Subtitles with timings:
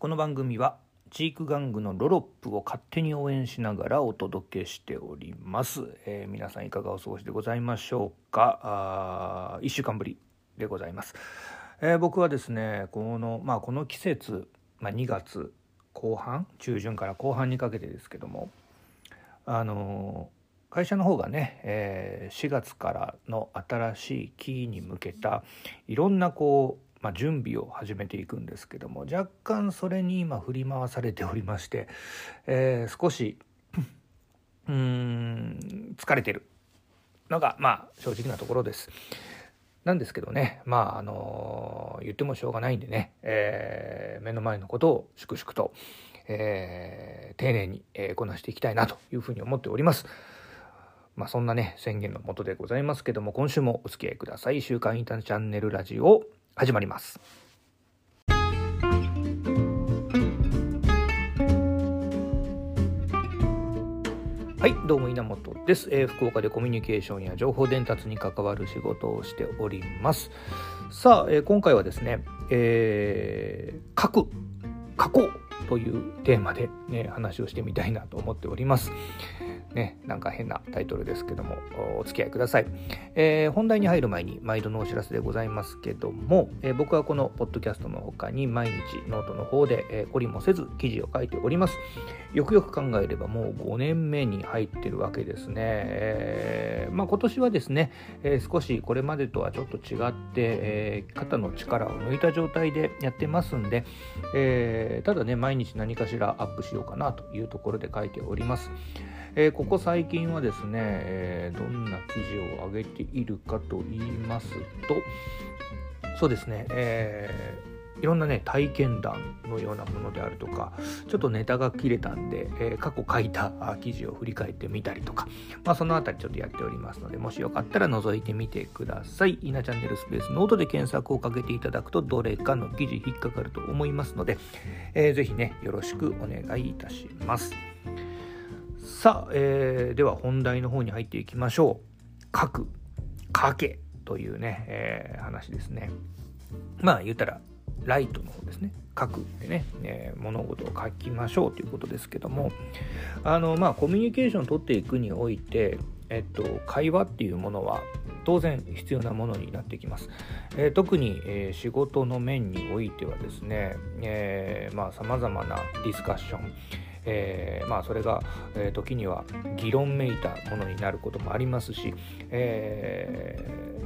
[0.00, 0.78] この番組は
[1.10, 8.60] チーク玩具のロロップを勝手に応援しながらお届けしております、えー皆さんいかがお過ごしでございましょうか？
[8.62, 10.16] あ1週間ぶり
[10.56, 11.14] でございます、
[11.82, 15.52] えー僕はですねこの,、まあ、この季節、まあ、2月
[15.92, 18.48] 後半中旬から後半にかけてですけども
[19.44, 20.40] あのー
[20.72, 25.42] 会社の方がね、えー4月からの新しい期に向けた
[25.88, 31.88] いろんなこう、まあ、準備を始めていくんですけども若干それに今振り回されておりまして、
[32.46, 33.38] えー少し
[34.68, 36.44] うーん疲れてる
[37.30, 38.90] のがまあ正直なところです。
[39.84, 45.72] なんですけどねまああの言ってもしょうがないんでね、えー目の前のことを粛々と、
[46.28, 50.04] えー丁寧に、えーこなしていきたいなというふうに思っております。
[51.16, 54.60] まあそんなね宣言のもとでございますけども今週もお付き合いください。
[54.60, 57.20] 週刊インターチャンネルラジオ始まります。
[64.60, 70.30] はい、どうも稲本です、えー福岡でコミュニケーションや情報伝達に関わる仕事をしております。
[70.90, 74.30] さあ、えー今回はですね、えー書く、
[75.02, 75.30] 書こう
[75.66, 78.92] というテーマで、ね、話をしてみたいなと思っております。
[79.74, 81.56] ね、なんか変なタイトルですけども、
[81.98, 82.66] お付き合いください。
[83.14, 88.74] えー本題に入る前に毎度のお知らせでございますけども、えー僕はこのポッドキャストの他に毎日
[89.08, 91.76] ノートの方で、えー懲りもせず記事を書いております。
[92.32, 95.54] よくよく考えればもう5年目に入ってるわけですね。
[95.56, 103.84] えーまあ、今年はですね、えー少しこれまでとはちょっと違って、えー肩の力を抜いた状態でやってますんで、
[104.34, 108.70] えーただね毎日何かしらアップしようかなというところで書いております。
[109.36, 114.56] えーここ最近はですね、えーどんな記事を上げているかと言いますと
[116.18, 120.72] そうですね、えーいろんなね体験談のようなものであるとか
[121.06, 125.28] ちょっとネタが切れたんで、えー過去書いた記事を振り返ってみたりとか、
[125.64, 129.38] まあ、そのあたりちょっとやっておりますのでもしよかったら覗いてみてください。
[129.42, 134.38] イナチャンネルスペースノートで検索をかけていただくとどれかの記事引っかかると思いますので、
[134.94, 137.69] えーぜひねよろしくお願いいたします。
[138.90, 142.38] さあ、えーでは本題の方に入っていきましょう。
[142.38, 142.68] 書く、
[143.34, 145.90] 書けというね、えー話ですね。
[146.82, 147.40] まあ言ったら
[147.84, 152.52] ライトの方ですね書くでね、えー物事を書きましょうということですけども
[153.24, 155.78] あのまあコミュニケーションを取っていくにおいて
[156.10, 157.80] えっと会話っていうものは
[158.24, 160.10] 当然必要なものになってきます、
[160.58, 166.52] えー特に、えー仕事の面においてはですね、えーまあさまざまなディスカッション
[167.04, 168.22] えーまあそれが、
[168.54, 169.24] えー時には
[169.56, 171.94] 議論めいたものになることもありますし、
[172.30, 173.38] え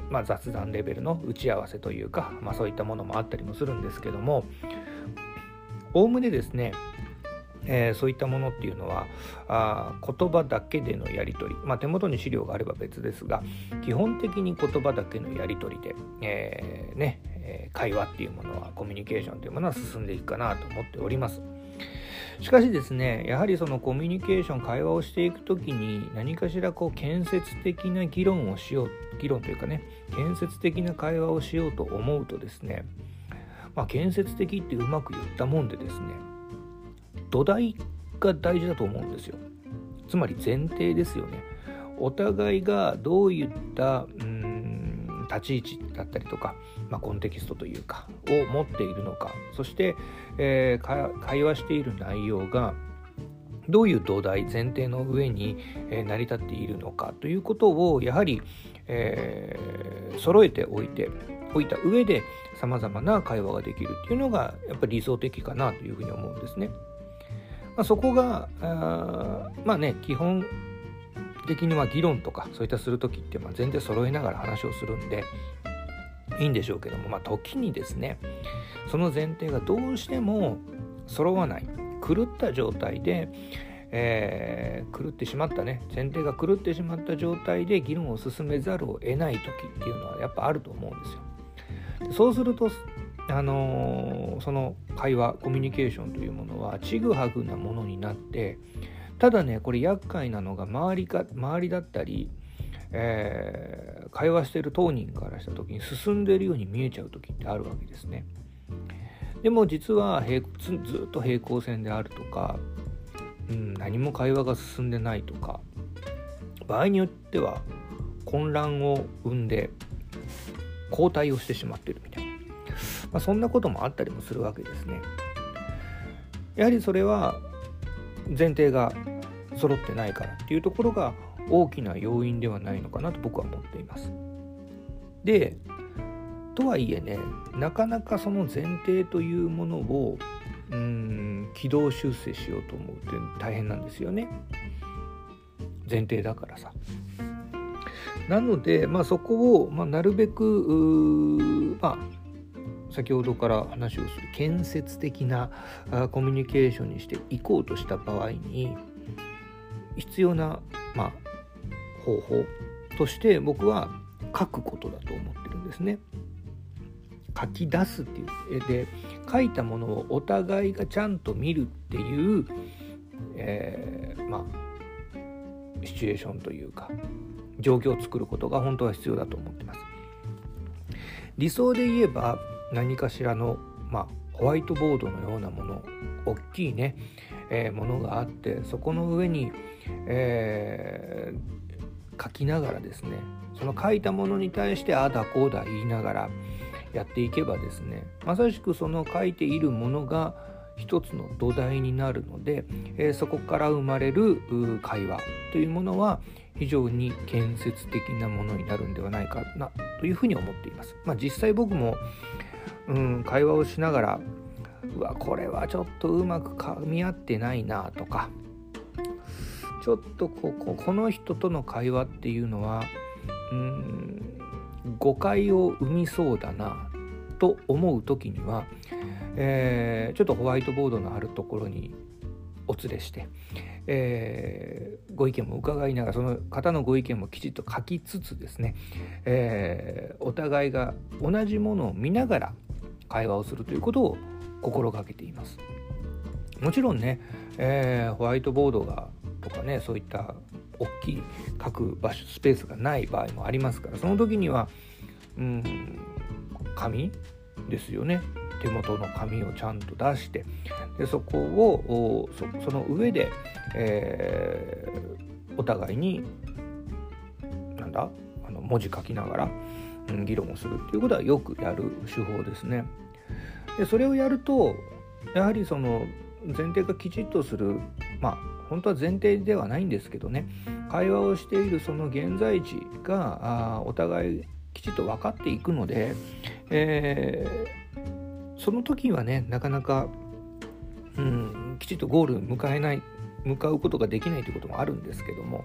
[0.08, 4.44] ーまあ、雑談レベルの打ち合わせというか、まあ、そういったものもあったりもするんですけども
[5.92, 6.72] おおむねですね
[7.66, 9.06] えーそういったものっていうのは
[9.48, 13.42] あ言葉だけでのやり取り、まあ、手元に資料があれば別ですが
[13.84, 21.42] 基本的に言葉だけのやり取りで、えーねえ会話っていうものはコミュニケーションというものは進んでいくかなと思っております。
[22.40, 28.90] しかしですねやはりそのコミュニケーション会話をしていく時に何かしらこう建設的な議論をしよう
[29.20, 29.82] 議論というかね
[30.14, 32.84] 建設的な会話をしようと思うとですね
[33.74, 36.14] まあ建設的ってうまく言ったもんでですね
[37.30, 37.74] 土台
[38.20, 39.36] が大事だと思うんですよ。
[40.08, 41.42] つまり前提ですよね。
[41.98, 44.06] お互いがどういった
[45.26, 46.54] 立ち位置だったりとか、
[46.90, 49.96] まあ、コンテキストというかを持っているのかそして、
[50.38, 52.74] えー会話している内容が
[53.68, 55.56] どういう土台前提の上に、
[55.90, 58.42] えー成り立っているのかということをやはり、
[58.86, 61.10] えー揃えておいて
[61.54, 62.22] おいた上で
[62.60, 66.68] さまざまな会話ができるっていうのがやっぱり理想的かなというふうに思うんですね。
[67.76, 70.44] まあ、そこがあーまあね基本
[71.46, 75.24] 的には議論とかそういったする時ってまあ全然揃えながら話をするんで
[76.38, 78.18] いいんでしょうけども、まあ、時にですね
[78.90, 80.58] その前提がどうしても
[81.06, 81.66] 揃わない
[82.06, 83.28] 狂った状態で、
[83.90, 92.12] えー狂ってしまったね前提が狂ってしまった状態で議論を進めざるを得ない時っていうのはやっぱあると思うんですよ。
[92.12, 92.70] そうすると
[93.28, 98.58] あのーその会話コミュニケーションというものはちぐはぐなものになって
[99.24, 102.28] ただねこれ厄介なのが周りか周りだったり、
[102.92, 108.26] えー会話してる当人からした時に進んでるように見えちゃう時ってあるわけですね。
[109.42, 112.56] でも実は平ずずっと平行線であるとか、
[113.50, 115.60] うん、何も会話が進んでないとか
[116.68, 117.62] 場合によっては
[118.26, 119.70] 混乱を生んで
[120.90, 122.38] 後退をしてしまってるみたいな、ま
[123.14, 125.00] あ、そんなこともあったりもするわけですね。
[126.54, 127.40] やはりそれは
[128.28, 128.92] 前提が
[129.64, 131.14] 揃ってないからっていうところが
[131.48, 134.12] 大きな要因ではないのかなと僕は思っています。
[135.24, 135.56] で
[136.54, 137.18] とはいえね
[137.56, 140.18] なかなかその前提というものを
[140.70, 144.28] うん軌道修正しようと思うって大変なんですよね
[145.90, 146.70] 前提だからさ。
[148.28, 151.98] なので、まあ、そこを、まあ、なるべくま
[152.90, 155.50] あ先ほどから話をする建設的な
[156.12, 158.76] コミュニケーションにしていこうとした場合に
[159.96, 160.60] 必要な、
[160.94, 161.12] まあ、
[162.04, 162.44] 方法
[162.96, 163.88] として僕は
[164.36, 165.98] 書くことだと思ってるんですね。
[167.38, 168.86] 書き出すっていうで
[169.30, 172.46] 書いたものをお互いがちゃんと見るっていう、
[173.36, 176.88] えー、まあシチュエーションというか
[177.58, 179.80] 状況を作ることが本当は必要だと思ってます。
[181.36, 182.38] 理想で言えば
[182.72, 183.58] 何かしらの、
[183.90, 185.82] まあ、ホワイトボードのようなもの
[186.26, 186.96] 大きいね、
[187.50, 189.52] えー、ものがあってそこの上に、
[190.06, 193.18] えー、書きながらですね
[193.58, 196.30] その書いたものに対してああだこうだ言いながら
[196.92, 200.34] やっていけばですねまさしくその書いているものが
[200.76, 202.64] 一つの土台になるので、
[202.96, 204.40] えー、そこから生まれる
[204.82, 205.20] 会話
[205.52, 206.20] というものは
[206.58, 209.70] 非常に建設的なものになるんではないかな
[210.00, 210.96] というふうに思っています。
[211.04, 211.96] まあ、実際僕も、
[212.88, 214.20] うん、会話をしながら
[214.96, 218.28] うわこれはちょっとうまく噛み合ってないなとか。
[219.84, 222.84] ちょっとこここの人との会話っていうのは
[223.52, 224.38] うん
[224.98, 226.88] 誤解を生みそうだな
[227.38, 228.64] と思う時には、
[229.36, 231.94] えー、ちょっとホワイトボードのあるところに
[232.66, 233.28] お連れして、
[233.86, 238.74] えー、ご意見も伺いながらその方のご意見もきちっと書きつつですね、
[239.26, 242.52] えー、お互いが同じものを見ながら
[243.10, 244.16] 会話をするということを
[244.64, 245.58] 心がけています。
[246.60, 247.20] もちろんね、
[247.58, 249.08] えー、ホワイトボードが
[249.42, 250.34] とかねそういった
[250.78, 251.22] 大きい
[251.62, 254.68] 書く場所スペースがない場合もありますからその時には
[255.38, 255.98] うん
[256.74, 257.12] 紙
[257.68, 258.22] ですよね
[258.62, 260.44] 手元の紙をちゃんと出して
[260.98, 262.28] でそこを
[262.64, 263.30] その上で、
[263.74, 266.24] えー、お互いに
[267.76, 268.08] なんだ
[268.46, 269.48] あの文字書きながら、
[270.08, 272.84] うん、議論をするっていうことはよくやる手法ですね。
[273.78, 274.76] でそれをやると
[275.34, 276.06] やはりその
[276.44, 277.80] 前提がきちっとする
[278.20, 280.48] まあ本当は前提ではないんですけどね。
[280.90, 284.42] 会話をしているその現在地があお互い
[284.72, 286.14] きちっと分かっていくので、
[286.70, 290.08] えー、その時はねなかなか
[291.16, 293.02] うん、きちっとゴールに向かえない。
[293.44, 295.64] 向かうことができないということもあるんですけども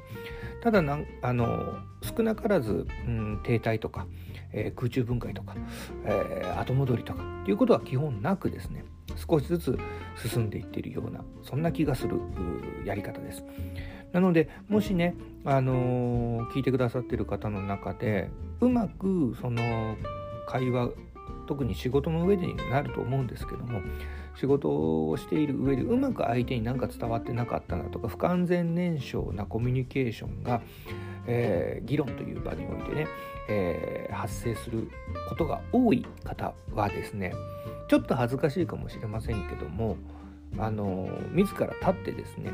[0.62, 4.08] ただなあの少なからず、うん、停滞とか、
[4.52, 5.56] えー、空中分解とか、
[6.06, 8.84] えー、後戻りとかっていうことは基本なくですね
[9.16, 9.80] 少しずつ
[10.16, 12.20] 進んでいっているようなそんな気がする
[12.86, 13.44] やり方です。
[14.12, 15.14] なのでもしね、
[15.46, 18.30] あのー、聞いてくださってる方の中で
[18.60, 19.96] うまくその
[20.48, 20.90] 会話
[21.48, 23.82] 特に仕事の上でになると思うんですけども
[24.40, 24.70] 仕事
[25.10, 30.62] をしている上でうまく相手に何か伝わってなかったなとか不完全燃焼なコミュニケーションが、
[31.28, 33.08] えー、議論という場においてね、
[33.50, 34.90] えー、発生する
[35.28, 37.34] ことが多い方はですね
[37.90, 39.98] ちょっと恥ずかしいかもしれませんけども
[40.58, 42.54] あの自ら立ってですね、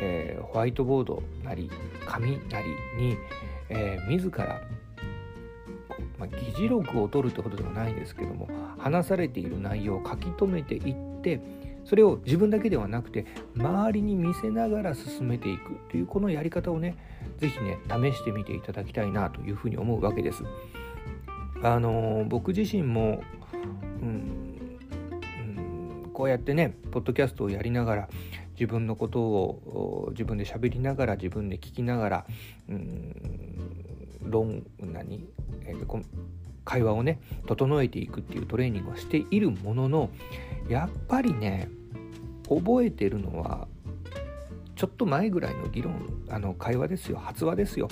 [0.00, 1.68] えー、ホワイトボードなり
[2.06, 3.16] 紙なりに、
[3.70, 4.60] えー、自ら
[6.18, 11.40] まあ、議事録を取るってことでもないんですけども話されている内容を書き留めていって
[11.84, 16.96] それを自分だけではなくて周りに見せながら進めていくというこのやり方をね
[17.38, 20.42] 是非ね試してみていただきたいなというふうに思うわけです。
[21.62, 23.20] あの僕自身も、
[24.02, 24.58] うん、
[26.06, 28.08] うん、こうやってねポッドキャストをやりながら
[28.52, 32.26] 自分のことを自分で喋りながら自分で聞きながら、
[32.68, 33.14] うん、
[34.24, 35.24] 論何、
[35.64, 35.86] えー、
[36.68, 40.10] 会話をね整えていくっていうトレーニングをしているものの
[40.68, 41.70] やっぱりね
[42.46, 43.66] 覚えてるのは
[44.76, 45.94] ちょっと前ぐらいの議論
[46.28, 47.88] あの会話ですよ発話ですよ。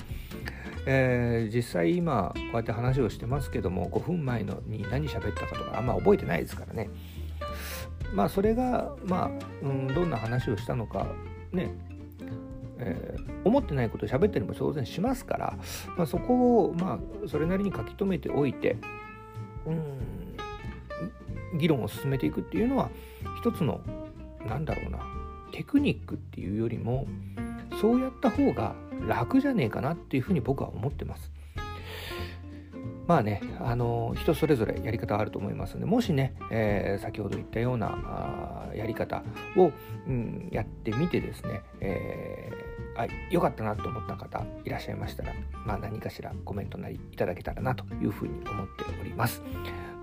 [0.85, 6.89] えー、実際今こうやって話をしてますけども5分前のに何喋ったかとかあんま覚えてないですからね
[8.13, 11.07] まあそれがまあ、うん、どんな話をしたのか
[11.51, 11.75] ね
[12.79, 15.57] えー、思ってないことを喋ったりも当然しますから、
[15.97, 18.77] まあ、そこをまあそれなりに書き留めておいて
[19.65, 19.97] うん
[21.57, 22.89] 議論を進めていくっていうのは
[23.39, 23.81] 一つの
[24.45, 24.99] なんだろうな
[25.51, 27.07] テクニックっていうよりも
[27.81, 28.75] そうやった方が
[29.07, 31.31] 楽じゃねえかなっていうふうに僕は思ってます。
[33.07, 39.23] まあね、あの人それぞれやり方あると思いますのでもしね、えー、先ほど言ったようなあやり方
[39.55, 39.71] を、
[40.07, 45.33] うん、やってみてですね、えー、あ良かったなと思った方いらっしゃいましたら、
[45.65, 49.41] まあ、何かしらコメントなりいただけたらなというふうに思っております。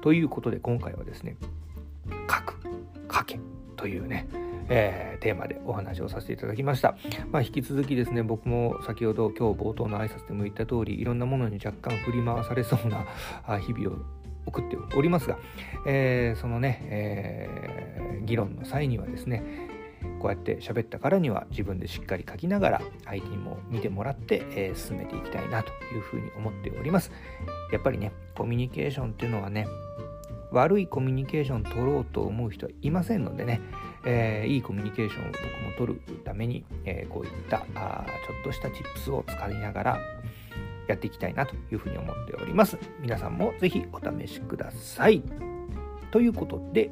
[0.00, 1.36] ということで今回はですね
[2.28, 2.56] 「書く」
[3.12, 3.38] 「書け」
[3.76, 4.26] というね
[4.68, 6.96] えー、テーマでお話をさせていただきました。
[7.30, 13.04] まあ、引き続きですね、僕も先ほど今日冒頭の挨拶でも言った通り、いろんなものに若干振り回されそうな
[13.60, 13.98] 日々を
[14.46, 15.38] 送っておりますが、
[15.86, 19.42] えー、そのね、えー、議論の際にはですね、
[20.18, 27.10] こうやって喋ったからには自分でしっかり書きながら相手にも見てもらって、えー、進めていきたいなというふうに思っております。
[27.72, 29.66] やっぱりね、コミュニケーションっていうのはね、
[30.50, 33.60] 悪いコミュニケーション取ろうと思う人はいませんのでね、
[34.06, 39.98] えー、いいコミュニケーションを僕も取るために、えー、こういったあちょっとしたチップスを使いながら
[40.86, 42.78] やっていきたいなというふうに思っております。
[43.00, 45.22] 皆さんもぜひお試しください。
[46.10, 46.90] ということで、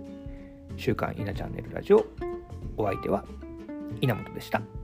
[0.77, 2.07] 週刊稲チャンネルラジオ、
[2.77, 3.25] お相手は
[4.01, 4.82] 稲本でした。